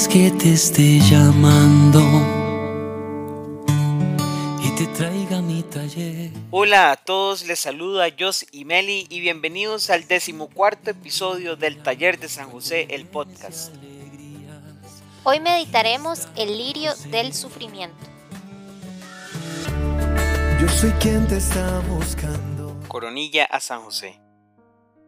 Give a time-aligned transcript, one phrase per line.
[0.00, 2.00] es que te esté llamando
[4.62, 6.30] y te traiga mi taller.
[6.50, 12.18] Hola a todos, les saluda Jos y Meli y bienvenidos al decimocuarto episodio del Taller
[12.18, 13.74] de San José, el podcast.
[15.24, 17.98] Hoy meditaremos el lirio del sufrimiento.
[20.62, 22.80] Yo soy quien te está buscando.
[22.88, 24.18] Coronilla a San José.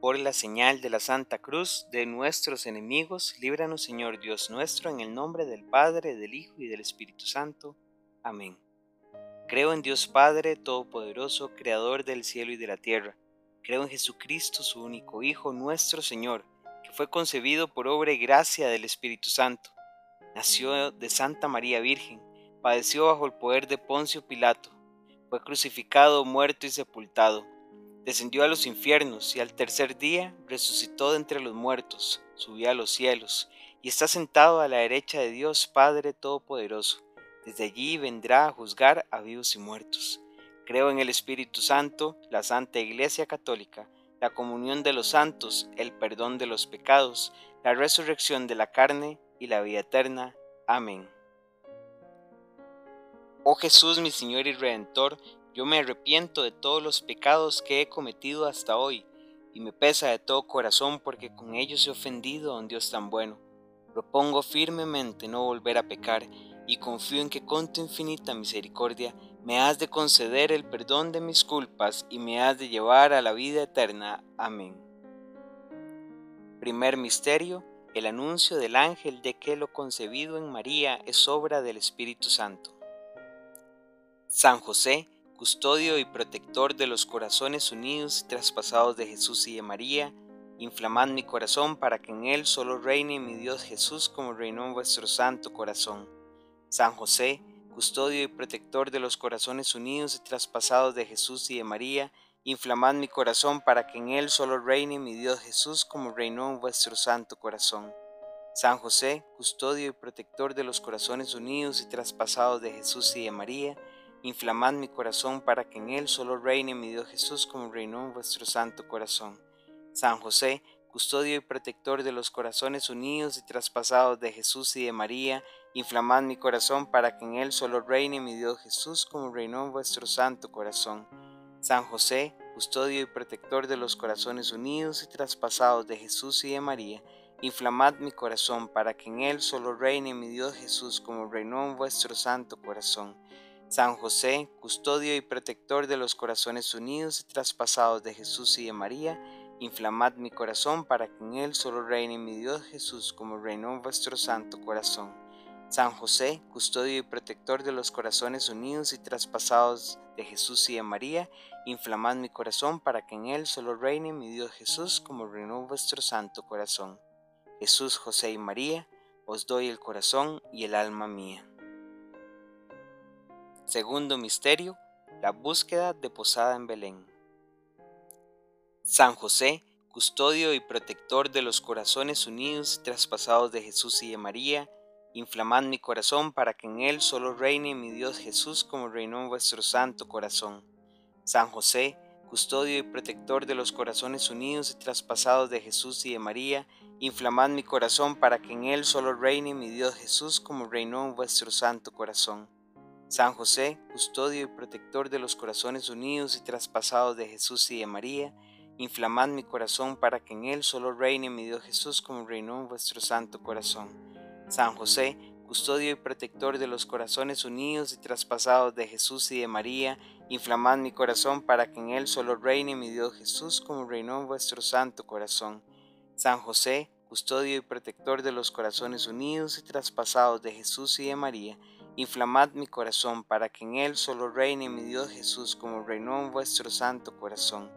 [0.03, 4.99] Por la señal de la Santa Cruz de nuestros enemigos, líbranos Señor Dios nuestro, en
[4.99, 7.77] el nombre del Padre, del Hijo y del Espíritu Santo.
[8.25, 8.59] Amén.
[9.47, 13.17] Creo en Dios Padre Todopoderoso, Creador del cielo y de la tierra.
[13.63, 16.45] Creo en Jesucristo, su único Hijo, nuestro Señor,
[16.83, 19.71] que fue concebido por obra y gracia del Espíritu Santo.
[20.35, 22.21] Nació de Santa María Virgen,
[22.61, 24.71] padeció bajo el poder de Poncio Pilato,
[25.31, 27.47] fue crucificado, muerto y sepultado
[28.05, 32.75] descendió a los infiernos y al tercer día resucitó de entre los muertos, subió a
[32.75, 33.49] los cielos
[33.81, 37.03] y está sentado a la derecha de Dios Padre Todopoderoso.
[37.45, 40.21] Desde allí vendrá a juzgar a vivos y muertos.
[40.65, 43.89] Creo en el Espíritu Santo, la Santa Iglesia Católica,
[44.21, 47.33] la comunión de los santos, el perdón de los pecados,
[47.65, 50.37] la resurrección de la carne y la vida eterna.
[50.69, 51.09] Amén.
[53.43, 55.19] Oh Jesús, mi Señor y Redentor,
[55.55, 59.05] yo me arrepiento de todos los pecados que he cometido hasta hoy,
[59.55, 63.11] y me pesa de todo corazón porque con ellos he ofendido a un Dios tan
[63.11, 63.39] bueno.
[63.93, 66.23] Propongo firmemente no volver a pecar,
[66.67, 69.15] y confío en que con tu infinita misericordia
[69.45, 73.21] me has de conceder el perdón de mis culpas y me has de llevar a
[73.21, 74.23] la vida eterna.
[74.39, 74.77] Amén.
[76.61, 81.77] Primer Misterio, el anuncio del ángel de que lo concebido en María es obra del
[81.77, 82.71] Espíritu Santo.
[84.29, 89.63] San José, custodio y protector de los corazones unidos y traspasados de Jesús y de
[89.63, 90.13] María,
[90.59, 94.75] inflamad mi corazón para que en él solo reine mi Dios Jesús como reinó en
[94.75, 96.09] vuestro santo corazón.
[96.69, 97.43] San José,
[97.75, 102.13] custodio y protector de los corazones unidos y traspasados de Jesús y de María,
[102.45, 106.61] inflamad mi corazón para que en él solo reine mi Dios Jesús como reinó en
[106.61, 107.93] vuestro santo corazón.
[108.55, 113.31] San José, custodio y protector de los corazones unidos y traspasados de Jesús y de
[113.31, 113.77] María,
[114.25, 118.13] Inflamad mi corazón para que en él solo reine mi Dios Jesús como reinó en
[118.13, 119.41] vuestro santo corazón.
[119.93, 120.63] San José,
[120.93, 125.43] custodio y protector de los corazones unidos y traspasados de Jesús y de María,
[125.75, 129.73] inflamad mi corazón para que en él solo reine mi Dios Jesús como reinó en
[129.73, 131.09] vuestro santo corazón.
[131.61, 136.61] San José, custodio y protector de los corazones unidos y traspasados de Jesús y de
[136.61, 137.03] María,
[137.41, 141.77] inflamad mi corazón para que en él solo reine mi Dios Jesús como reinó en
[141.77, 143.17] vuestro santo corazón.
[143.73, 148.75] San José, custodio y protector de los corazones unidos y traspasados de Jesús y de
[148.75, 149.19] María,
[149.61, 154.19] inflamad mi corazón para que en él solo reine mi Dios Jesús como reinó vuestro
[154.19, 155.15] santo corazón.
[155.71, 160.83] San José, custodio y protector de los corazones unidos y traspasados de Jesús y de
[160.83, 161.31] María,
[161.65, 166.03] inflamad mi corazón para que en él solo reine mi Dios Jesús como reinó vuestro
[166.03, 167.01] santo corazón.
[167.59, 168.87] Jesús, José y María,
[169.25, 171.49] os doy el corazón y el alma mía.
[173.65, 174.77] Segundo misterio,
[175.23, 177.07] la búsqueda de posada en Belén.
[178.83, 184.19] San José, custodio y protector de los corazones unidos y traspasados de Jesús y de
[184.19, 184.69] María,
[185.15, 189.29] inflamad mi corazón para que en él solo reine mi Dios Jesús como reinó en
[189.29, 190.65] vuestro santo corazón.
[191.25, 191.97] San José,
[192.29, 196.67] custodio y protector de los corazones unidos y traspasados de Jesús y de María,
[196.99, 201.15] inflamad mi corazón para que en él solo reine mi Dios Jesús como reinó en
[201.15, 202.49] vuestro santo corazón.
[203.13, 207.85] San José, custodio y protector de los corazones unidos y traspasados de Jesús y de
[207.85, 208.33] María,
[208.79, 212.69] inflamad mi corazón para que en él solo reine mi Dios Jesús como reinó en
[212.69, 213.91] vuestro santo corazón.
[214.49, 219.47] San José, custodio y protector de los corazones unidos y traspasados de Jesús y de
[219.47, 219.99] María,
[220.31, 224.27] inflamad mi corazón para que en él solo reine mi Dios Jesús como reinó en
[224.27, 225.63] vuestro santo corazón.
[226.15, 231.17] San José, custodio y protector de los corazones unidos y traspasados de Jesús y de
[231.17, 231.59] María,
[231.97, 236.33] Inflamad mi corazón para que en él solo reine mi Dios Jesús como reinó en
[236.33, 237.71] vuestro santo corazón.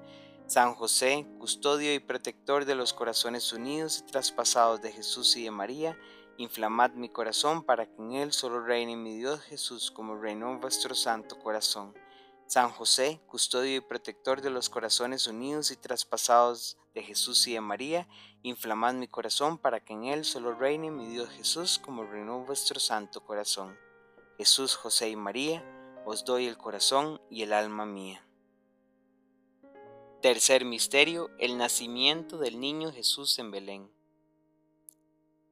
[0.47, 5.51] San José, custodio y protector de los corazones unidos y traspasados de Jesús y de
[5.51, 5.99] María,
[6.37, 10.61] inflamad mi corazón para que en él solo reine mi Dios Jesús como reinó en
[10.61, 11.93] vuestro santo corazón.
[12.47, 17.61] San José, custodio y protector de los corazones unidos y traspasados de Jesús y de
[17.61, 18.07] María,
[18.43, 22.79] inflamad mi corazón para que en él solo reine mi Dios Jesús como reinó vuestro
[22.79, 23.75] santo corazón.
[24.37, 25.63] Jesús, José y María,
[26.05, 28.25] os doy el corazón y el alma mía.
[30.21, 33.89] Tercer misterio, el nacimiento del niño Jesús en Belén.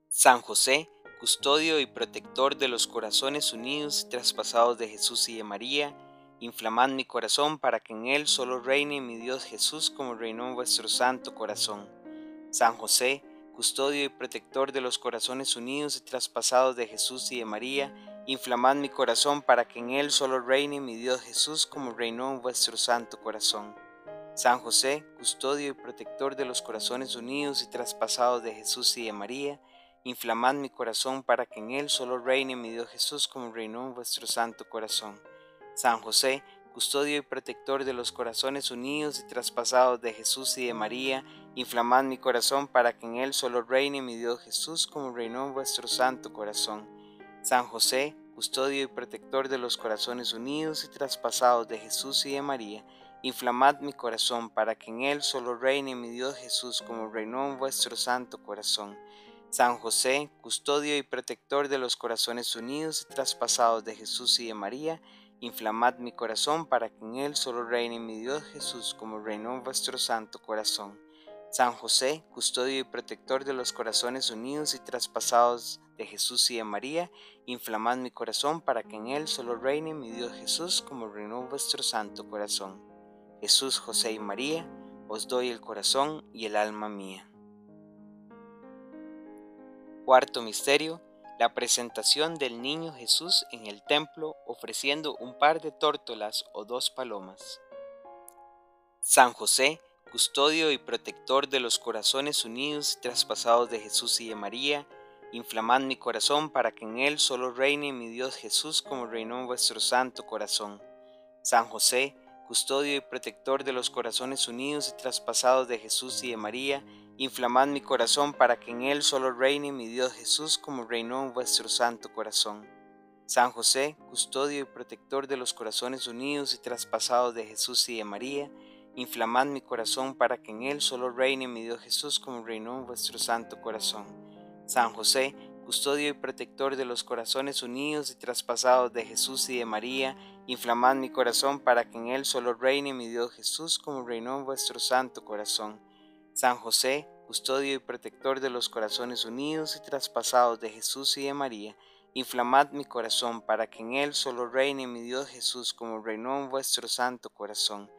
[0.10, 0.90] San José,
[1.20, 5.96] custodio y protector de los corazones unidos y traspasados de Jesús y de María,
[6.42, 10.56] inflamad mi corazón para que en él solo reine mi Dios Jesús como reinó en
[10.56, 11.88] vuestro santo corazón.
[12.52, 13.24] San José,
[13.56, 18.76] custodio y protector de los corazones unidos y traspasados de Jesús y de María, inflamad
[18.76, 22.78] mi corazón para que en él solo reine mi Dios Jesús como reinó en vuestro
[22.78, 23.76] santo corazón.
[24.34, 29.14] San José, custodio y protector de los corazones unidos y traspasados de Jesús y de
[29.14, 29.60] María,
[30.06, 33.94] inflamad mi corazón para que en él solo reine mi Dios Jesús como reinó en
[33.94, 35.22] vuestro santo corazón.
[35.76, 36.44] San José,
[36.74, 41.26] custodio y protector de los corazones unidos y traspasados de Jesús y de María,
[41.56, 45.54] inflamad mi corazón para que en él solo reine mi Dios Jesús como reinó en
[45.54, 47.03] vuestro santo corazón.
[47.44, 52.42] San José, custodio y protector de los corazones unidos y traspasados de Jesús y de
[52.42, 52.86] María,
[53.22, 57.60] inflamad mi corazón para que en él solo reine mi Dios Jesús como reinó en
[57.60, 58.98] vuestro santo corazón.
[59.50, 64.56] San José, custodio y protector de los corazones unidos y traspasados de Jesús y de
[64.56, 65.00] María,
[65.44, 69.64] Inflamad mi corazón para que en él solo reine mi Dios Jesús como reinó en
[69.66, 70.98] vuestro santo corazón.
[71.54, 76.64] San José, custodio y protector de los corazones unidos y traspasados de Jesús y de
[76.64, 77.12] María,
[77.46, 81.84] inflamad mi corazón para que en él solo reine mi Dios Jesús como reinó vuestro
[81.84, 82.82] santo corazón.
[83.40, 84.68] Jesús, José y María,
[85.08, 87.30] os doy el corazón y el alma mía.
[90.06, 91.04] Cuarto Misterio
[91.38, 96.90] la presentación del niño Jesús en el templo ofreciendo un par de tórtolas o dos
[96.90, 97.62] palomas.
[99.02, 99.80] San José,
[100.14, 104.88] custodio y protector de los corazones unidos y traspasados de Jesús y de María,
[105.32, 109.48] inflamad mi corazón para que en él solo reine mi Dios Jesús como reinó en
[109.48, 110.80] vuestro santo corazón.
[111.42, 112.16] San José,
[112.48, 116.84] custodio y protector de los corazones unidos y traspasados de Jesús y de María,
[117.18, 121.34] Inflamad mi corazón para que en él solo reine mi Dios Jesús como reinó en
[121.34, 122.68] vuestro santo corazón.
[123.28, 128.04] San José, custodio y protector de los corazones unidos y traspasados de Jesús y de
[128.04, 128.52] María,
[128.96, 132.86] inflamad mi corazón para que en él solo reine mi Dios Jesús como reinó en
[132.86, 134.06] vuestro santo corazón.
[134.66, 135.36] San José,
[135.66, 140.96] custodio y protector de los corazones unidos y traspasados de Jesús y de María, inflamad
[140.96, 144.80] mi corazón para que en él solo reine mi Dios Jesús como reinó en vuestro
[144.80, 145.82] santo corazón.
[146.34, 151.34] San José, custodio y protector de los corazones unidos y traspasados de Jesús y de
[151.34, 151.76] María,
[152.14, 156.50] inflamad mi corazón para que en él solo reine mi Dios Jesús como reinó en
[156.50, 157.90] vuestro santo corazón.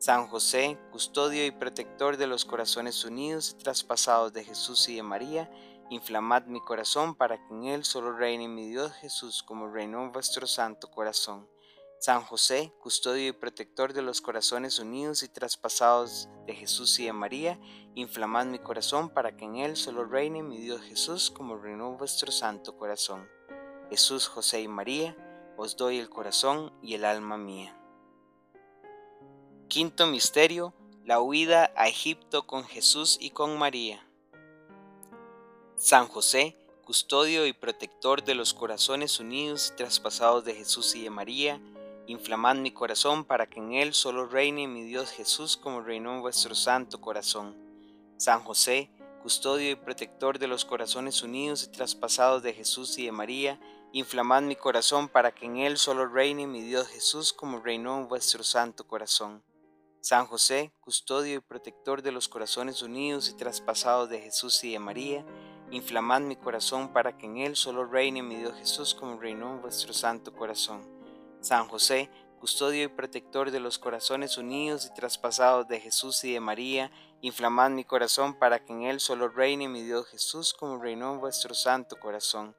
[0.00, 5.02] San José, custodio y protector de los corazones unidos y traspasados de Jesús y de
[5.02, 5.50] María,
[5.90, 10.46] inflamad mi corazón para que en él solo reine mi Dios Jesús como reinó vuestro
[10.46, 11.46] santo corazón.
[11.98, 17.12] San José, custodio y protector de los corazones unidos y traspasados de Jesús y de
[17.12, 17.60] María,
[17.94, 22.32] inflamad mi corazón para que en él solo reine mi Dios Jesús como reinó vuestro
[22.32, 23.28] santo corazón.
[23.90, 25.14] Jesús, José y María,
[25.58, 27.76] os doy el corazón y el alma mía.
[29.70, 30.74] Quinto Misterio,
[31.04, 34.04] la huida a Egipto con Jesús y con María.
[35.76, 41.10] San José, custodio y protector de los corazones unidos y traspasados de Jesús y de
[41.10, 41.60] María,
[42.08, 46.22] Inflamad mi corazón para que en él solo reine mi Dios Jesús como reinó en
[46.22, 47.54] vuestro santo corazón.
[48.16, 48.90] San José,
[49.22, 53.60] custodio y protector de los corazones unidos y traspasados de Jesús y de María,
[53.92, 58.08] inflamad mi corazón para que en él solo reine mi Dios Jesús como reinó en
[58.08, 59.44] vuestro santo corazón.
[60.02, 64.78] San José, custodio y protector de los corazones unidos y traspasados de Jesús y de
[64.78, 65.26] María,
[65.70, 69.60] inflamad mi corazón para que en él solo reine mi Dios Jesús como reinó en
[69.60, 70.88] vuestro santo corazón.
[71.42, 72.08] San José,
[72.40, 76.90] custodio y protector de los corazones unidos y traspasados de Jesús y de María,
[77.20, 81.20] inflamad mi corazón para que en él solo reine mi Dios Jesús como reinó en
[81.20, 82.56] vuestro santo corazón.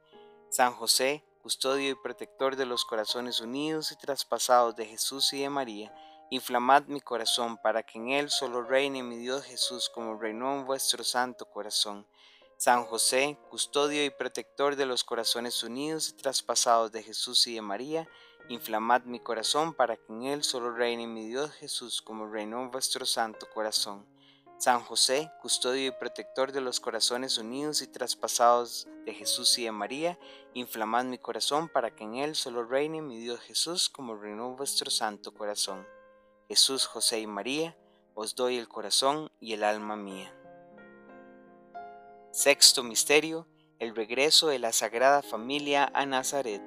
[0.51, 5.49] San José, custodio y protector de los corazones unidos y traspasados de Jesús y de
[5.49, 5.91] María,
[6.31, 10.65] inflamad mi corazón para que en él solo reine mi Dios Jesús como reinó en
[10.65, 12.07] vuestro santo corazón.
[12.57, 17.61] San José, custodio y protector de los corazones unidos y traspasados de Jesús y de
[17.61, 18.07] María,
[18.49, 22.71] Inflamad mi corazón para que en él solo reine mi Dios Jesús como reinó en
[22.71, 24.05] vuestro santo corazón.
[24.57, 29.71] San José, custodio y protector de los corazones unidos y traspasados de Jesús y de
[29.71, 30.19] María,
[30.53, 34.57] inflamad mi corazón para que en él solo reine mi Dios Jesús como reinó en
[34.57, 35.87] vuestro santo corazón.
[36.51, 37.77] Jesús, José y María,
[38.13, 40.35] os doy el corazón y el alma mía.
[42.33, 43.47] Sexto Misterio,
[43.79, 46.61] el regreso de la Sagrada Familia a Nazaret.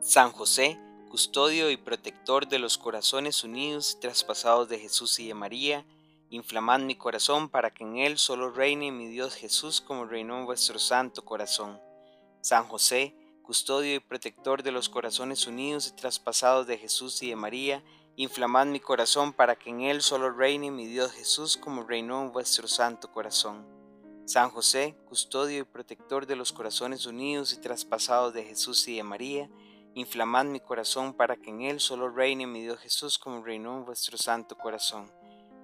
[0.00, 0.80] San José,
[1.10, 5.84] custodio y protector de los corazones unidos y traspasados de Jesús y de María,
[6.30, 10.46] inflamad mi corazón para que en él solo reine mi Dios Jesús como reinó en
[10.46, 11.78] vuestro santo corazón.
[12.40, 13.14] San José,
[13.50, 17.82] custodio y protector de los corazones unidos y traspasados de Jesús y de María,
[18.14, 22.30] inflamad mi corazón para que en él solo reine mi Dios Jesús como reinó en
[22.30, 23.66] vuestro santo corazón.
[24.24, 29.02] San José, custodio y protector de los corazones unidos y traspasados de Jesús y de
[29.02, 29.50] María,
[29.94, 33.84] inflamad mi corazón para que en él solo reine mi Dios Jesús como reinó en
[33.84, 35.10] vuestro santo corazón.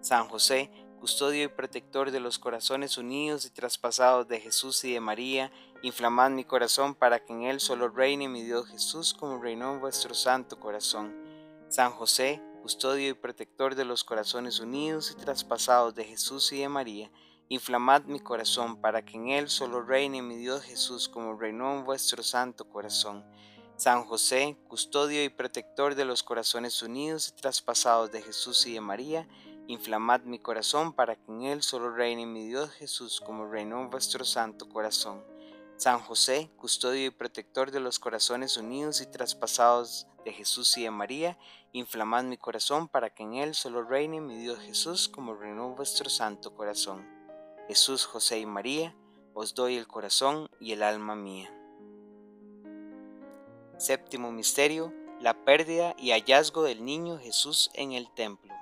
[0.00, 5.00] San José, custodio y protector de los corazones unidos y traspasados de Jesús y de
[5.00, 9.74] María, inflamad mi corazón para que en él solo reine mi Dios Jesús como reinó
[9.74, 11.14] en vuestro santo corazón.
[11.68, 16.68] San José, custodio y protector de los corazones unidos y traspasados de Jesús y de
[16.68, 17.10] María,
[17.48, 21.84] inflamad mi corazón para que en él solo reine mi Dios Jesús como reinó en
[21.84, 23.24] vuestro santo corazón.
[23.76, 28.80] San José, custodio y protector de los corazones unidos y traspasados de Jesús y de
[28.80, 29.28] María,
[29.68, 34.24] inflamad mi corazón para que en él solo reine mi Dios Jesús como reinó vuestro
[34.24, 35.24] santo corazón.
[35.76, 40.90] San José, custodio y protector de los corazones unidos y traspasados de Jesús y de
[40.90, 41.38] María,
[41.72, 46.08] inflamad mi corazón para que en él solo reine mi Dios Jesús como reinó vuestro
[46.08, 47.06] santo corazón.
[47.68, 48.94] Jesús, José y María,
[49.34, 51.52] os doy el corazón y el alma mía.
[53.76, 58.55] Séptimo Misterio, la pérdida y hallazgo del niño Jesús en el templo.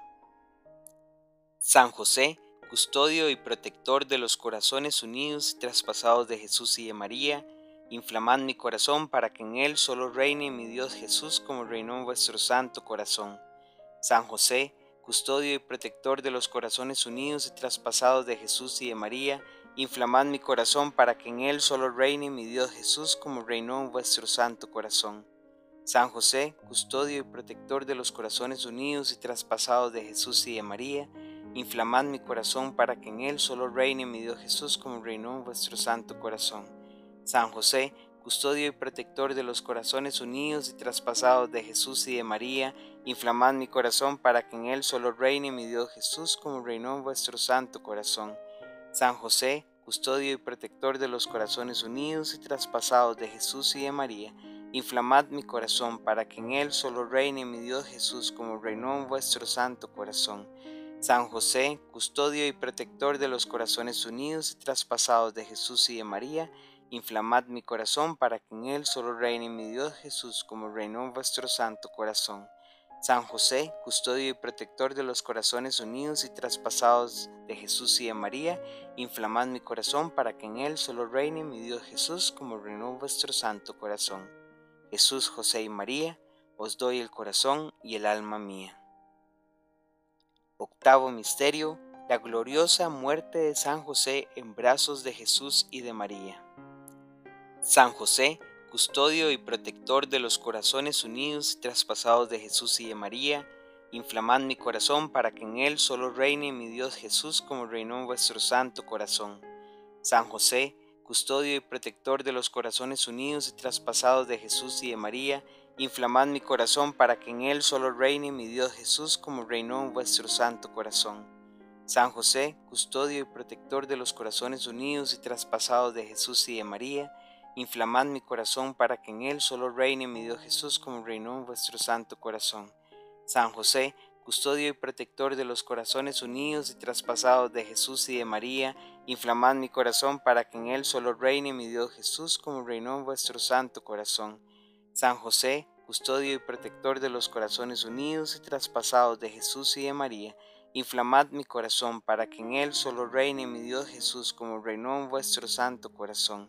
[1.67, 6.93] San José, custodio y protector de los corazones unidos y traspasados de Jesús y de
[6.93, 7.43] María,
[7.89, 12.05] inflamad mi corazón para que en él solo reine mi Dios Jesús como reinó en
[12.05, 13.41] vuestro santo corazón.
[14.03, 18.95] San José, custodio y protector de los corazones unidos y traspasados de Jesús y de
[18.95, 19.43] María,
[19.75, 23.91] inflamad mi corazón para que en él solo reine mi Dios Jesús como reinó en
[23.91, 25.27] vuestro santo corazón.
[25.85, 30.63] San José, custodio y protector de los corazones unidos y traspasados de Jesús y de
[30.63, 31.09] María,
[31.55, 35.45] inflamad mi corazón para que en él solo reine mi Dios Jesús como reinó en
[35.45, 36.67] vuestro santo corazón.
[37.23, 37.95] San José,
[38.25, 43.55] custodio y protector de los corazones unidos y traspasados de Jesús y de María, inflamad
[43.55, 47.39] mi corazón para que en él solo reine mi Dios Jesús como reinó en vuestro
[47.39, 48.37] santo corazón.
[48.93, 53.93] San José, custodio y protector de los corazones unidos y traspasados de Jesús y de
[53.93, 54.35] María,
[54.73, 59.07] inflamad mi corazón para que en él solo reine mi Dios Jesús como reinó en
[59.07, 60.49] vuestro santo corazón.
[61.05, 66.05] San José, custodio y protector de los corazones unidos y traspasados de Jesús y de
[66.05, 66.51] María,
[66.89, 71.47] inflamad mi corazón para que en él solo reine mi Dios Jesús como reinó vuestro
[71.47, 72.49] santo corazón.
[73.03, 78.15] San José, custodio y protector de los corazones unidos y traspasados de Jesús y de
[78.15, 78.59] María,
[78.97, 83.31] inflamad mi corazón para que en él solo reine mi Dios Jesús como reinó vuestro
[83.35, 84.27] santo corazón.
[84.91, 86.19] Jesús, José y María,
[86.57, 88.81] os doy el corazón y el alma mía.
[90.65, 91.79] Octavo Misterio,
[92.09, 96.43] la gloriosa muerte de San José en brazos de Jesús y de María.
[97.61, 98.41] San José,
[98.71, 103.47] custodio y protector de los corazones unidos y traspasados de Jesús y de María,
[103.93, 108.07] inflamad mi corazón para que en él solo reine mi Dios Jesús como reinó en
[108.07, 109.43] vuestro santo corazón.
[110.01, 114.97] San José, custodio y protector de los corazones unidos y traspasados de Jesús y de
[114.97, 115.45] María,
[115.79, 119.93] inflamad mi corazón para que en él solo reine mi Dios Jesús como reinó en
[119.93, 121.27] vuestro santo corazón.
[121.87, 126.65] San José, custodio y protector de los corazones unidos y traspasados de Jesús y de
[126.65, 127.13] María,
[127.57, 131.47] Inflamad mi corazón para que en él solo reine mi Dios Jesús como reinó en
[131.47, 132.73] vuestro santo corazón.
[133.27, 138.25] San José, custodio y protector de los corazones unidos y traspasados de Jesús y de
[138.25, 138.75] María,
[139.07, 143.05] inflamad mi corazón para que en él solo reine mi Dios Jesús como reinó en
[143.05, 144.41] vuestro santo corazón.
[144.95, 149.93] San José, custodio y protector de los corazones unidos y traspasados de Jesús y de
[149.93, 150.37] María,
[150.73, 155.09] inflamad mi corazón para que en él solo reine mi Dios Jesús como reinó en
[155.09, 156.49] vuestro santo corazón.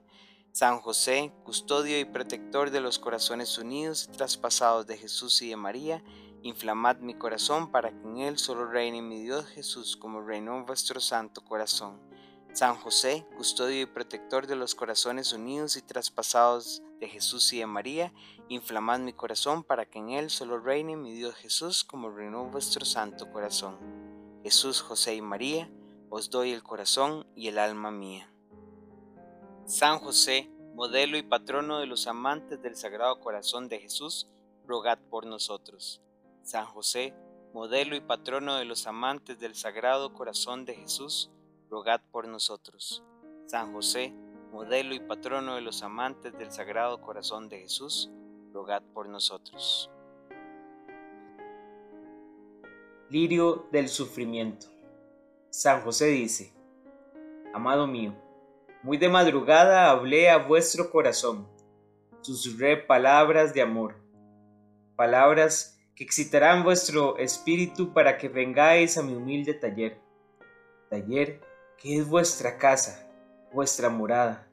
[0.51, 5.55] San José, custodio y protector de los corazones unidos y traspasados de Jesús y de
[5.55, 6.03] María,
[6.43, 10.67] inflamad mi corazón para que en él solo reine mi Dios Jesús como reinó en
[10.67, 11.99] vuestro santo corazón.
[12.55, 17.65] San José, custodio y protector de los corazones unidos y traspasados de Jesús y de
[17.65, 18.13] María,
[18.47, 22.85] inflamad mi corazón para que en él solo reine mi Dios Jesús como reinó vuestro
[22.85, 23.77] santo corazón.
[24.41, 25.69] Jesús, José y María,
[26.09, 28.31] os doy el corazón y el alma mía.
[29.65, 34.29] San José, modelo y patrono de los amantes del Sagrado Corazón de Jesús,
[34.65, 36.01] rogad por nosotros.
[36.41, 37.13] San José,
[37.53, 41.31] modelo y patrono de los amantes del Sagrado Corazón de Jesús,
[41.69, 43.03] rogad por nosotros.
[43.47, 44.13] San José,
[44.51, 48.11] modelo y patrono de los amantes del Sagrado Corazón de Jesús,
[48.53, 49.89] rogad por nosotros.
[53.09, 54.67] Lirio del sufrimiento.
[55.49, 56.53] San José dice,
[57.53, 58.13] Amado mío,
[58.83, 61.47] muy de madrugada hablé a vuestro corazón,
[62.21, 63.95] susurré palabras de amor,
[64.95, 70.01] palabras que excitarán vuestro espíritu para que vengáis a mi humilde taller,
[70.89, 71.41] taller
[71.77, 73.09] que es vuestra casa,
[73.53, 74.47] vuestra morada,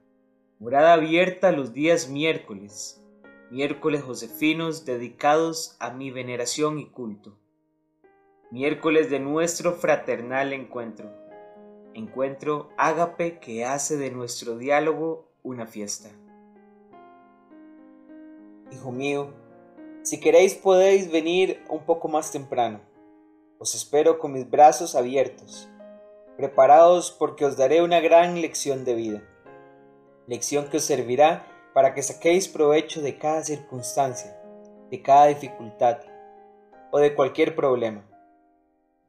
[0.58, 3.02] morada abierta los días miércoles,
[3.50, 7.38] miércoles josefinos dedicados a mi veneración y culto
[8.52, 11.10] miércoles de nuestro fraternal encuentro.
[11.94, 16.10] Encuentro ágape que hace de nuestro diálogo una fiesta.
[18.70, 19.32] Hijo mío,
[20.02, 22.82] si queréis podéis venir un poco más temprano.
[23.58, 25.70] Os espero con mis brazos abiertos,
[26.36, 29.22] preparados porque os daré una gran lección de vida.
[30.26, 34.36] Lección que os servirá para que saquéis provecho de cada circunstancia,
[34.90, 35.98] de cada dificultad
[36.90, 38.04] o de cualquier problema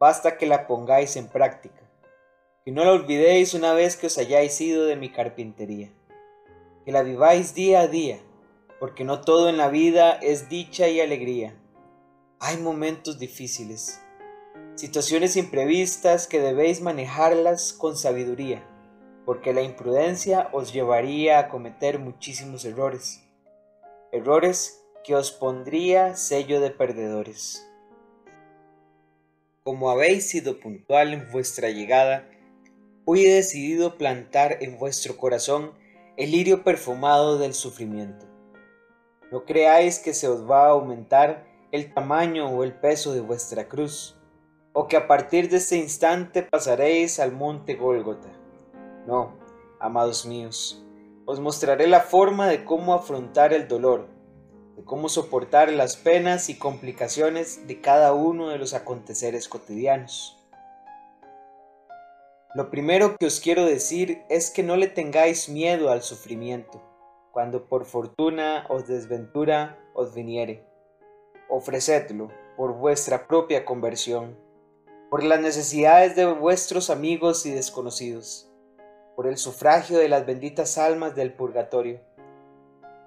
[0.03, 1.81] basta que la pongáis en práctica,
[2.65, 5.93] que no la olvidéis una vez que os hayáis ido de mi carpintería,
[6.83, 8.19] que la viváis día a día,
[8.81, 11.55] porque no todo en la vida es dicha y alegría.
[12.41, 14.02] Hay momentos difíciles,
[14.75, 18.67] situaciones imprevistas que debéis manejarlas con sabiduría,
[19.25, 23.23] porque la imprudencia os llevaría a cometer muchísimos errores,
[24.11, 27.69] errores que os pondría sello de perdedores.
[29.63, 32.27] Como habéis sido puntual en vuestra llegada,
[33.05, 35.71] hoy he decidido plantar en vuestro corazón
[36.17, 38.25] el lirio perfumado del sufrimiento.
[39.31, 43.67] No creáis que se os va a aumentar el tamaño o el peso de vuestra
[43.67, 44.15] cruz,
[44.73, 48.29] o que a partir de este instante pasaréis al monte Gólgota.
[49.05, 49.33] No,
[49.79, 50.83] amados míos,
[51.25, 54.07] os mostraré la forma de cómo afrontar el dolor,
[54.75, 60.39] de cómo soportar las penas y complicaciones de cada uno de los aconteceres cotidianos.
[62.55, 66.81] Lo primero que os quiero decir es que no le tengáis miedo al sufrimiento,
[67.31, 70.63] cuando por fortuna o desventura os viniere.
[71.49, 74.37] Ofrecedlo por vuestra propia conversión,
[75.13, 78.51] por las necesidades de vuestros amigos y desconocidos,
[79.15, 82.01] por el sufragio de las benditas almas del purgatorio.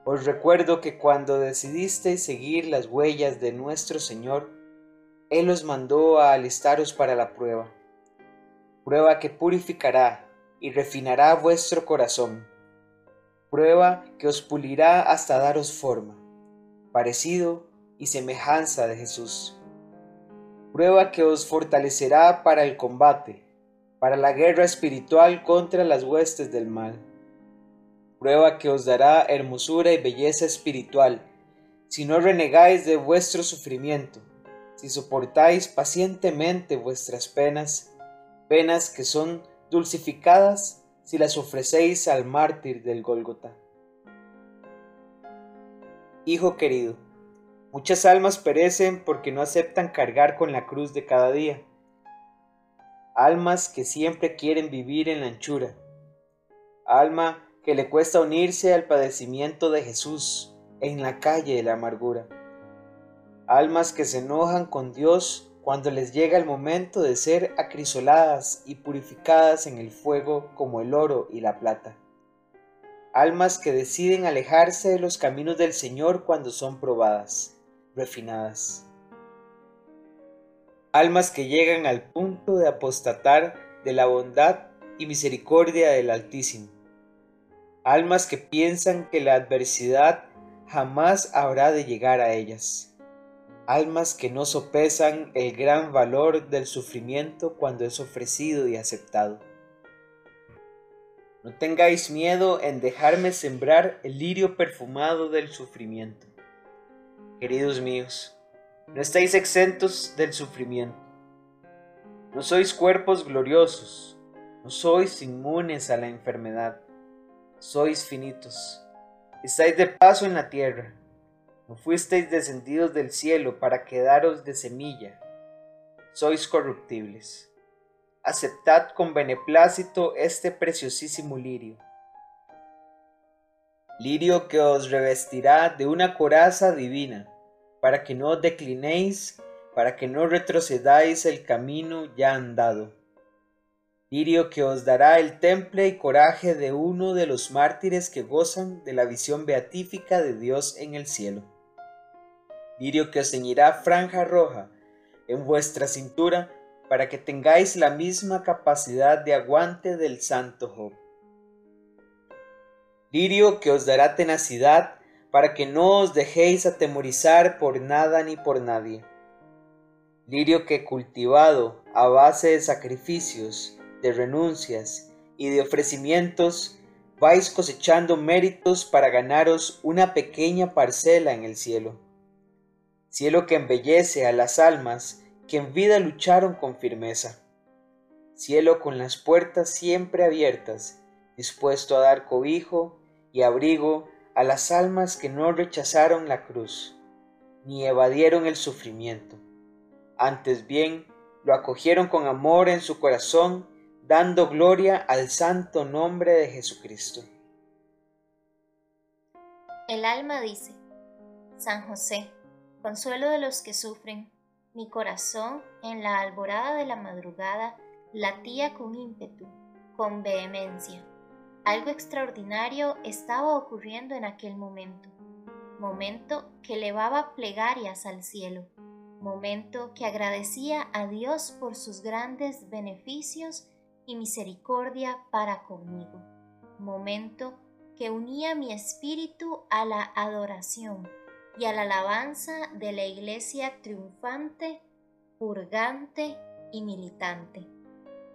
[0.04, 4.52] Os recuerdo que cuando decidisteis seguir las huellas de nuestro Señor,
[5.30, 7.74] Él os mandó a alistaros para la prueba,
[8.84, 12.46] prueba que purificará y refinará vuestro corazón,
[13.50, 16.16] prueba que os pulirá hasta daros forma,
[16.92, 17.66] parecido
[17.98, 19.58] y semejanza de Jesús,
[20.76, 23.42] prueba que os fortalecerá para el combate,
[23.98, 27.00] para la guerra espiritual contra las huestes del mal
[28.18, 31.22] prueba que os dará hermosura y belleza espiritual,
[31.88, 34.20] si no renegáis de vuestro sufrimiento,
[34.74, 37.92] si soportáis pacientemente vuestras penas,
[38.46, 43.56] penas que son dulcificadas si las ofrecéis al mártir del Gólgota.
[46.26, 46.96] Hijo querido,
[47.76, 51.62] muchas almas perecen porque no aceptan cargar con la cruz de cada día.
[53.14, 55.76] Almas que siempre quieren vivir en la anchura.
[56.86, 62.26] Alma que le cuesta unirse al padecimiento de Jesús en la calle de la amargura.
[63.46, 68.76] Almas que se enojan con Dios cuando les llega el momento de ser acrisoladas y
[68.76, 71.94] purificadas en el fuego como el oro y la plata.
[73.12, 77.55] Almas que deciden alejarse de los caminos del Señor cuando son probadas,
[77.96, 78.86] refinadas.
[80.92, 83.54] Almas que llegan al punto de apostatar
[83.84, 86.76] de la bondad y misericordia del Altísimo
[87.86, 90.24] almas que piensan que la adversidad
[90.66, 92.96] jamás habrá de llegar a ellas,
[93.68, 99.38] almas que no sopesan el gran valor del sufrimiento cuando es ofrecido y aceptado.
[101.44, 106.26] No tengáis miedo en dejarme sembrar el lirio perfumado del sufrimiento.
[107.40, 108.36] Queridos míos,
[108.88, 110.98] no estáis exentos del sufrimiento.
[112.34, 114.18] No sois cuerpos gloriosos,
[114.64, 116.80] no sois inmunes a la enfermedad
[117.58, 118.82] sois finitos.
[119.42, 120.94] Estáis de paso en la tierra.
[121.68, 125.20] No fuisteis descendidos del cielo para quedaros de semilla.
[126.12, 127.50] Sois corruptibles.
[128.22, 131.76] Aceptad con beneplácito este preciosísimo lirio.
[133.98, 137.28] Lirio que os revestirá de una coraza divina,
[137.80, 139.40] para que no declinéis,
[139.74, 142.92] para que no retrocedáis el camino ya andado
[144.08, 148.84] lirio que os dará el temple y coraje de uno de los mártires que gozan
[148.84, 151.42] de la visión beatífica de Dios en el cielo.
[152.78, 154.70] Lirio que os ceñirá franja roja
[155.26, 156.52] en vuestra cintura
[156.88, 160.92] para que tengáis la misma capacidad de aguante del santo Job.
[163.12, 164.98] Lirio que os dará tenacidad
[165.30, 169.04] para que no os dejéis atemorizar por nada ni por nadie.
[170.26, 176.80] Lirio que cultivado a base de sacrificios, de renuncias y de ofrecimientos,
[177.20, 182.00] vais cosechando méritos para ganaros una pequeña parcela en el cielo.
[183.08, 187.38] Cielo que embellece a las almas que en vida lucharon con firmeza.
[188.34, 191.00] Cielo con las puertas siempre abiertas,
[191.36, 192.98] dispuesto a dar cobijo
[193.32, 196.96] y abrigo a las almas que no rechazaron la cruz,
[197.64, 199.36] ni evadieron el sufrimiento.
[200.18, 201.06] Antes bien,
[201.44, 203.66] lo acogieron con amor en su corazón,
[204.02, 207.22] dando gloria al santo nombre de Jesucristo.
[209.88, 210.72] El alma dice,
[211.58, 212.30] San José,
[212.82, 214.30] consuelo de los que sufren,
[214.74, 217.76] mi corazón en la alborada de la madrugada
[218.12, 219.46] latía con ímpetu,
[219.96, 221.02] con vehemencia.
[221.66, 225.08] Algo extraordinario estaba ocurriendo en aquel momento,
[225.80, 228.68] momento que elevaba plegarias al cielo,
[229.20, 233.68] momento que agradecía a Dios por sus grandes beneficios
[234.06, 236.22] y misericordia para conmigo,
[236.78, 237.58] momento
[237.96, 241.08] que unía mi espíritu a la adoración
[241.58, 244.82] y a la alabanza de la iglesia triunfante,
[245.36, 246.38] purgante
[246.70, 247.66] y militante.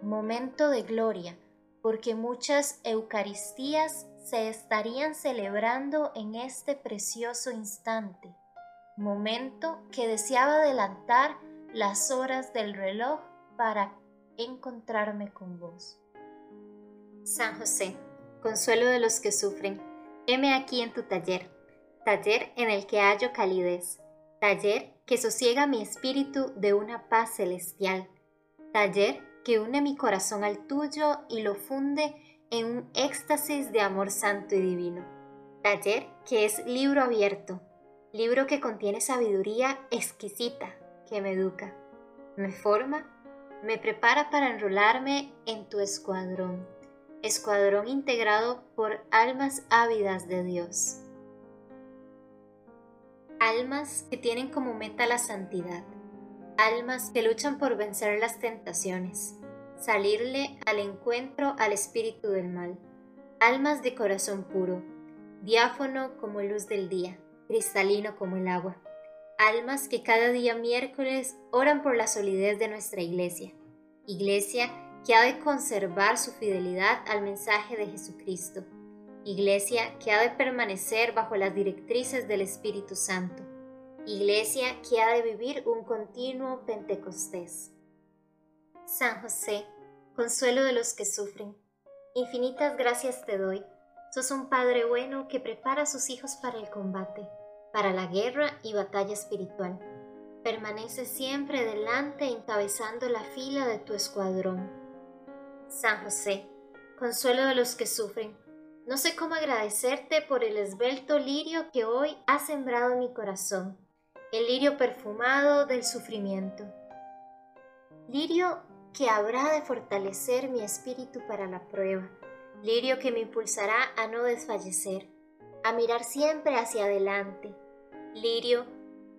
[0.02, 1.38] Momento de gloria,
[1.82, 8.34] porque muchas Eucaristías se estarían celebrando en este precioso instante.
[8.96, 11.36] Momento que deseaba adelantar
[11.74, 13.20] las horas del reloj
[13.56, 13.92] para
[14.36, 15.98] encontrarme con vos.
[17.24, 17.96] San José,
[18.42, 19.82] consuelo de los que sufren,
[20.26, 21.50] heme aquí en tu taller
[22.04, 23.98] taller en el que hallo calidez,
[24.40, 28.08] taller que sosiega mi espíritu de una paz celestial,
[28.72, 32.14] taller que une mi corazón al tuyo y lo funde
[32.50, 35.04] en un éxtasis de amor santo y divino,
[35.62, 37.60] taller que es libro abierto,
[38.12, 40.74] libro que contiene sabiduría exquisita
[41.08, 41.74] que me educa,
[42.36, 43.06] me forma,
[43.62, 46.66] me prepara para enrolarme en tu escuadrón,
[47.22, 50.98] escuadrón integrado por almas ávidas de Dios.
[53.40, 55.84] Almas que tienen como meta la santidad,
[56.58, 59.34] almas que luchan por vencer las tentaciones,
[59.76, 62.78] salirle al encuentro al espíritu del mal,
[63.40, 64.82] almas de corazón puro,
[65.42, 68.76] diáfono como luz del día, cristalino como el agua,
[69.38, 73.52] almas que cada día miércoles oran por la solidez de nuestra iglesia,
[74.06, 74.70] iglesia
[75.04, 78.64] que ha de conservar su fidelidad al mensaje de Jesucristo
[79.24, 83.44] Iglesia que ha de permanecer bajo las directrices del Espíritu Santo.
[84.04, 87.70] Iglesia que ha de vivir un continuo Pentecostés.
[88.84, 89.64] San José,
[90.16, 91.56] consuelo de los que sufren,
[92.16, 93.64] infinitas gracias te doy.
[94.12, 97.28] Sos un Padre bueno que prepara a sus hijos para el combate,
[97.72, 99.78] para la guerra y batalla espiritual.
[100.42, 104.68] Permanece siempre delante encabezando la fila de tu escuadrón.
[105.68, 106.48] San José,
[106.98, 108.36] consuelo de los que sufren,
[108.84, 113.78] no sé cómo agradecerte por el esbelto lirio que hoy has sembrado en mi corazón,
[114.32, 116.64] el lirio perfumado del sufrimiento.
[118.08, 118.62] Lirio
[118.94, 122.10] que habrá de fortalecer mi espíritu para la prueba,
[122.62, 125.06] lirio que me impulsará a no desfallecer,
[125.62, 127.54] a mirar siempre hacia adelante,
[128.14, 128.64] lirio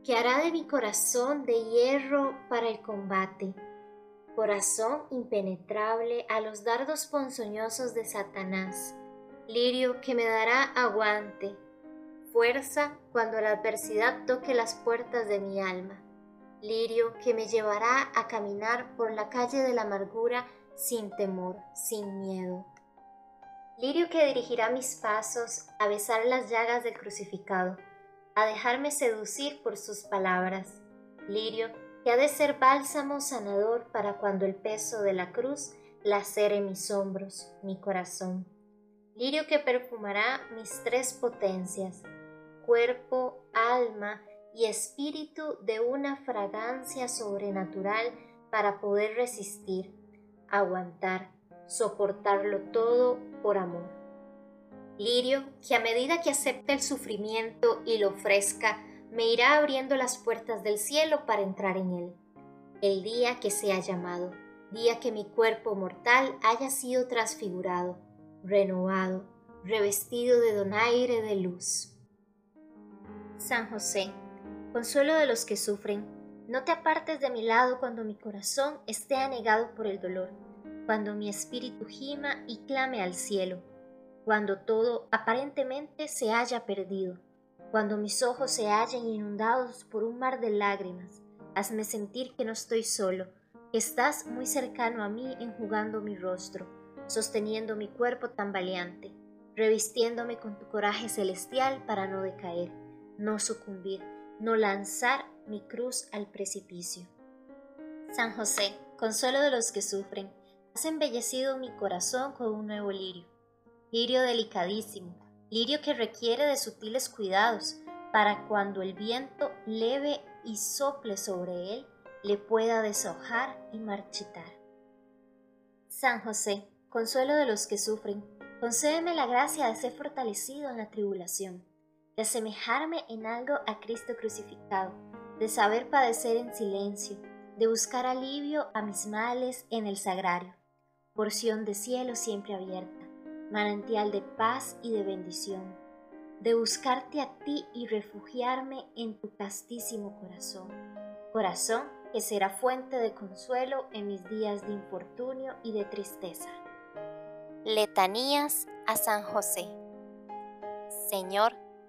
[0.04, 3.54] que hará de mi corazón de hierro para el combate,
[4.36, 8.96] corazón impenetrable a los dardos ponzoñosos de Satanás,
[9.48, 11.56] lirio que me dará aguante,
[12.34, 16.02] fuerza cuando la adversidad toque las puertas de mi alma,
[16.62, 22.20] lirio que me llevará a caminar por la calle de la amargura sin temor, sin
[22.22, 22.66] miedo.
[23.78, 27.78] Lirio que dirigirá mis pasos a besar las llagas del crucificado,
[28.34, 30.82] a dejarme seducir por sus palabras.
[31.28, 31.70] Lirio
[32.04, 36.90] que ha de ser bálsamo sanador para cuando el peso de la cruz lacere mis
[36.90, 38.46] hombros, mi corazón
[39.16, 42.02] lirio que perfumará mis tres potencias,
[42.66, 44.22] cuerpo, alma
[44.54, 48.12] y espíritu de una fragancia sobrenatural
[48.52, 49.96] para poder resistir,
[50.48, 51.32] aguantar,
[51.68, 53.90] soportarlo todo por amor.
[54.98, 60.18] Lirio que a medida que acepte el sufrimiento y lo ofrezca, me irá abriendo las
[60.18, 62.14] puertas del cielo para entrar en él.
[62.82, 64.32] El día que sea llamado,
[64.72, 67.98] día que mi cuerpo mortal haya sido transfigurado,
[68.44, 69.24] renovado,
[69.64, 71.93] revestido de donaire de luz.
[73.44, 74.10] San José,
[74.72, 76.06] consuelo de los que sufren,
[76.48, 80.30] No te apartes de mi lado cuando mi corazón esté anegado por el dolor,
[80.86, 83.62] cuando mi espíritu gima y clame al cielo,
[84.24, 87.18] cuando todo aparentemente se haya perdido,
[87.70, 91.22] cuando mis ojos se hallen inundados por un mar de lágrimas.
[91.54, 93.28] Hazme sentir que no estoy solo,
[93.74, 96.66] que estás muy cercano a mí enjugando mi rostro,
[97.08, 99.14] sosteniendo mi cuerpo tambaleante,
[99.58, 102.72] revistiéndome con tu coraje celestial para no decaer,
[103.24, 104.02] no sucumbir,
[104.42, 107.08] no lanzar mi cruz al precipicio.
[108.12, 110.30] San José, consuelo de los que sufren,
[110.76, 113.26] has embellecido mi corazón con un nuevo lirio,
[113.92, 115.16] lirio delicadísimo,
[115.50, 117.78] lirio que requiere de sutiles cuidados
[118.12, 121.88] para cuando el viento leve y sople sobre él,
[122.24, 124.52] le pueda deshojar y marchitar.
[125.88, 128.24] San José, consuelo de los que sufren,
[128.60, 131.64] concédeme la gracia de ser fortalecido en la tribulación,
[132.16, 134.92] de asemejarme en algo a Cristo crucificado,
[135.40, 137.18] de saber padecer en silencio,
[137.58, 140.56] de buscar alivio a mis males en el sagrario,
[141.14, 143.06] porción de cielo siempre abierta,
[143.52, 145.76] manantial de paz y de bendición,
[146.40, 150.68] de buscarte a ti y refugiarme en tu castísimo corazón,
[151.32, 156.50] corazón que será fuente de consuelo en mis días de infortunio y de tristeza.
[157.66, 159.68] Letanías a San José.
[161.10, 161.56] Señor,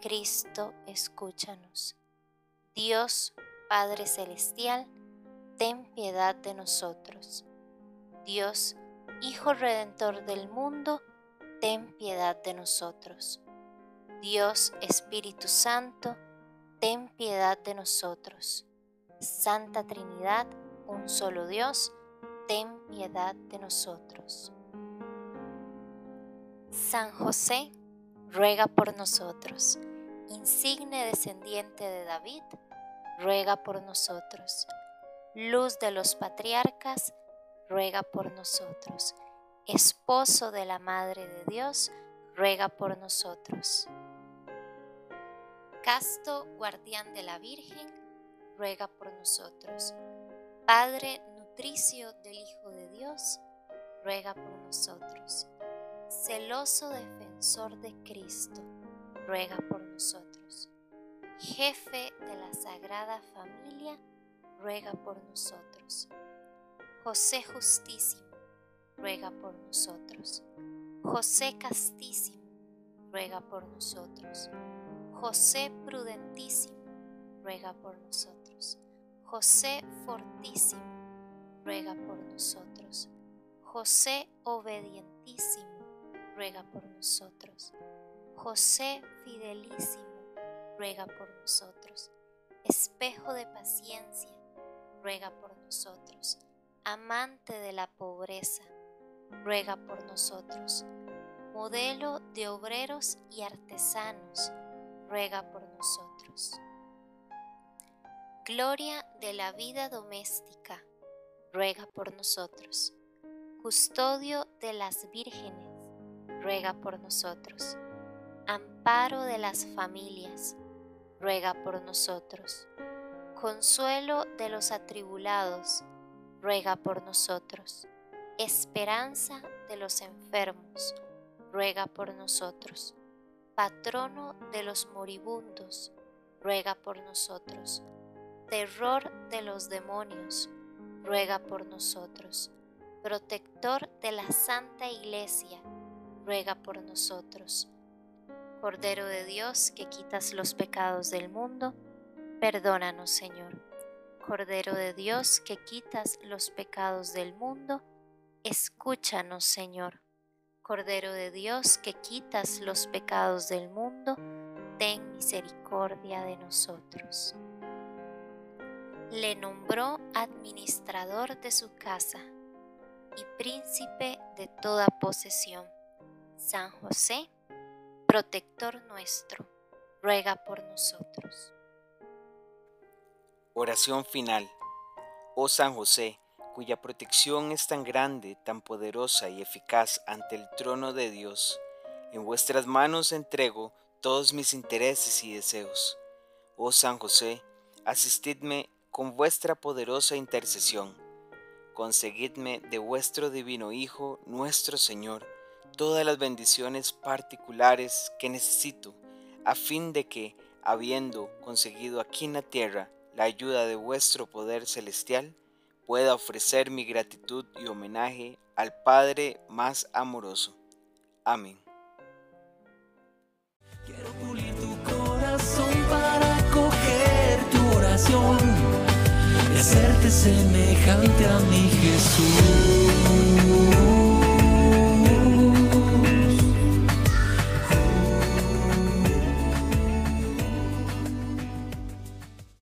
[0.00, 1.96] Cristo, escúchanos.
[2.74, 3.34] Dios,
[3.68, 4.86] Padre Celestial,
[5.58, 7.44] ten piedad de nosotros.
[8.24, 8.76] Dios,
[9.22, 11.00] Hijo Redentor del mundo,
[11.60, 13.40] ten piedad de nosotros.
[14.20, 16.16] Dios Espíritu Santo,
[16.80, 18.66] ten piedad de nosotros.
[19.20, 20.46] Santa Trinidad,
[20.86, 21.92] un solo Dios,
[22.46, 24.52] ten piedad de nosotros.
[26.70, 27.72] San José,
[28.32, 29.78] ruega por nosotros.
[30.28, 32.42] Insigne descendiente de David,
[33.18, 34.66] ruega por nosotros.
[35.34, 37.14] Luz de los patriarcas,
[37.68, 39.14] ruega por nosotros.
[39.66, 41.92] Esposo de la Madre de Dios,
[42.34, 43.86] ruega por nosotros.
[45.82, 47.88] Casto, guardián de la Virgen,
[48.56, 49.94] ruega por nosotros.
[50.66, 53.38] Padre nutricio del Hijo de Dios,
[54.04, 55.46] ruega por nosotros
[56.08, 56.88] celoso
[57.36, 58.62] defensor de Cristo,
[59.26, 60.70] ruega por nosotros.
[61.38, 63.98] Jefe de la Sagrada Familia,
[64.58, 66.08] ruega por nosotros.
[67.04, 68.22] José Justísimo,
[68.96, 70.42] ruega por nosotros.
[71.02, 72.42] José Castísimo,
[73.12, 74.48] ruega por nosotros.
[75.20, 76.78] José Prudentísimo,
[77.42, 78.78] ruega por nosotros.
[79.24, 83.10] José Fortísimo, ruega por nosotros.
[83.62, 85.75] José Obedientísimo,
[86.36, 87.72] ruega por nosotros.
[88.36, 90.04] José fidelísimo,
[90.78, 92.10] ruega por nosotros.
[92.64, 94.30] Espejo de paciencia,
[95.02, 96.38] ruega por nosotros.
[96.84, 98.62] Amante de la pobreza,
[99.44, 100.84] ruega por nosotros.
[101.54, 104.52] Modelo de obreros y artesanos,
[105.08, 106.52] ruega por nosotros.
[108.44, 110.80] Gloria de la vida doméstica,
[111.52, 112.92] ruega por nosotros.
[113.62, 115.65] Custodio de las vírgenes,
[116.46, 117.76] ruega por nosotros.
[118.46, 120.54] Amparo de las familias,
[121.18, 122.68] ruega por nosotros.
[123.34, 125.82] Consuelo de los atribulados,
[126.40, 127.88] ruega por nosotros.
[128.38, 130.94] Esperanza de los enfermos,
[131.52, 132.94] ruega por nosotros.
[133.56, 135.90] Patrono de los moribundos,
[136.40, 137.82] ruega por nosotros.
[138.48, 140.48] Terror de los demonios,
[141.02, 142.52] ruega por nosotros.
[143.02, 145.60] Protector de la Santa Iglesia,
[146.26, 147.68] ruega por nosotros.
[148.60, 151.72] Cordero de Dios, que quitas los pecados del mundo,
[152.40, 153.62] perdónanos, Señor.
[154.26, 157.80] Cordero de Dios, que quitas los pecados del mundo,
[158.42, 160.02] escúchanos, Señor.
[160.62, 164.16] Cordero de Dios, que quitas los pecados del mundo,
[164.80, 167.36] ten misericordia de nosotros.
[169.12, 172.18] Le nombró administrador de su casa
[173.16, 175.75] y príncipe de toda posesión
[176.46, 177.28] San José,
[178.06, 179.44] protector nuestro,
[180.00, 181.52] ruega por nosotros.
[183.52, 184.48] Oración final.
[185.34, 186.20] Oh San José,
[186.54, 191.58] cuya protección es tan grande, tan poderosa y eficaz ante el trono de Dios,
[192.12, 195.98] en vuestras manos entrego todos mis intereses y deseos.
[196.56, 197.42] Oh San José,
[197.84, 200.96] asistidme con vuestra poderosa intercesión.
[201.74, 205.26] Conseguidme de vuestro divino Hijo, nuestro Señor,
[205.72, 208.94] todas las bendiciones particulares que necesito,
[209.44, 214.66] a fin de que, habiendo conseguido aquí en la tierra la ayuda de vuestro poder
[214.66, 215.34] celestial,
[215.86, 220.56] pueda ofrecer mi gratitud y homenaje al Padre más amoroso.
[221.24, 221.58] Amén.
[223.84, 228.38] Quiero pulir tu corazón para coger tu oración
[229.54, 232.56] y hacerte semejante a mi Jesús.